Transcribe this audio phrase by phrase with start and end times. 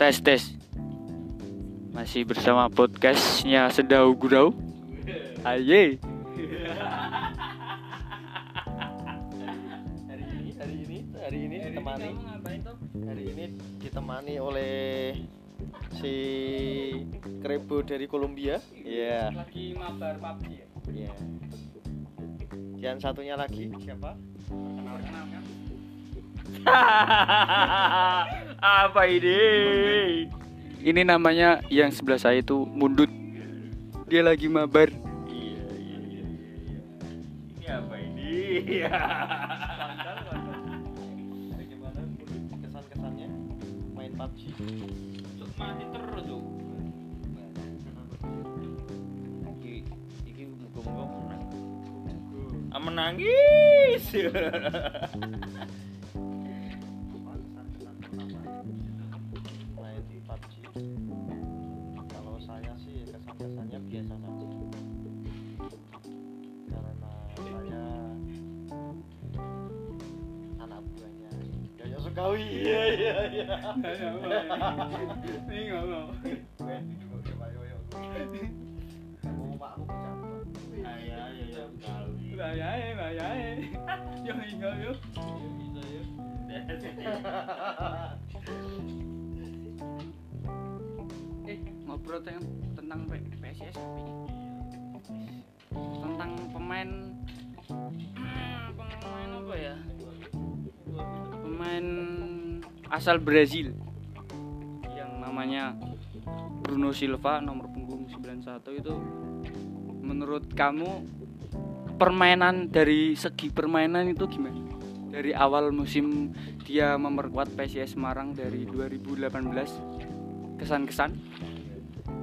[0.00, 0.56] tes tes.
[1.92, 4.56] Masih bersama podcastnya sedau gurau.
[5.44, 6.00] Aye.
[10.08, 12.16] Hari ini hari ini hari ini ditemani.
[13.04, 13.44] hari ini
[13.76, 15.20] ditemani oleh
[16.00, 16.14] si
[17.44, 18.56] Krebo dari Kolombia.
[18.72, 19.36] Iya.
[19.36, 20.66] Lagi mabar PUBG ya?
[20.96, 21.12] Iya.
[22.80, 23.68] Dan satunya lagi.
[23.84, 24.16] Siapa
[28.60, 29.40] apa ini?
[30.80, 33.08] Ini namanya yang sebelah saya itu mundut.
[34.08, 34.92] Dia lagi mabar.
[35.28, 36.78] Iya iya iya iya
[37.56, 38.32] ini apa ini?
[42.70, 43.24] Bagaimana
[43.96, 44.40] main PUBG.
[45.60, 46.40] Mati terus tuh
[52.80, 54.04] menangis
[72.20, 73.56] Sukawi iya iya iya.
[75.48, 76.12] Ini nggak mau.
[79.56, 79.88] Pak aku
[82.44, 83.24] ya
[84.20, 84.92] yo hingga yo
[91.48, 91.56] eh
[91.88, 92.44] ngobrol tentang
[92.76, 94.12] tentang P- PSIS tapi.
[96.04, 97.16] Tentang pemain
[102.90, 103.70] asal Brazil
[104.90, 105.78] yang namanya
[106.60, 108.94] Bruno Silva nomor punggung 91 itu
[110.02, 111.06] menurut kamu
[111.96, 114.58] permainan dari segi permainan itu gimana?
[115.10, 119.26] Dari awal musim dia memperkuat PSIS Semarang dari 2018
[120.62, 121.10] kesan-kesan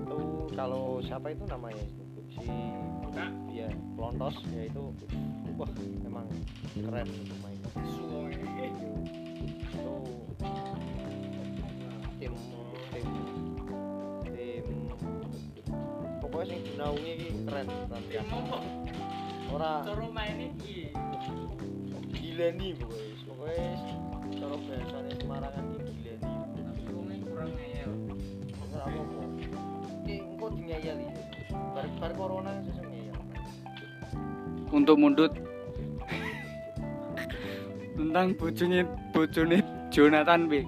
[0.07, 1.83] Itu kalau siapa itu namanya?
[2.31, 2.47] Si
[3.51, 4.84] ya Plontos ya itu
[5.57, 5.72] wah
[6.06, 6.28] emang
[6.78, 7.69] keren itu mainnya.
[7.73, 8.22] Itu
[12.13, 13.07] tim tim tim.
[16.22, 18.13] Pokoknya sing dinaungi iki keren nanti
[19.50, 19.74] ora.
[20.13, 20.94] Main ini
[22.13, 23.13] gila nih pokoknya.
[23.25, 23.69] Pokoknya
[24.38, 27.19] cara bahasanya Semarang kan iki gila nih.
[27.25, 27.91] Kurang ngeyel.
[28.69, 29.22] Ora apa-apa.
[30.06, 31.06] Ki engko dinyayali.
[31.74, 32.78] Bar bar corona sesuk.
[32.81, 32.87] ngeyel.
[34.72, 35.31] Untuk mundut.
[37.97, 39.57] Tentang bojone bojone
[39.89, 40.61] Jonathan B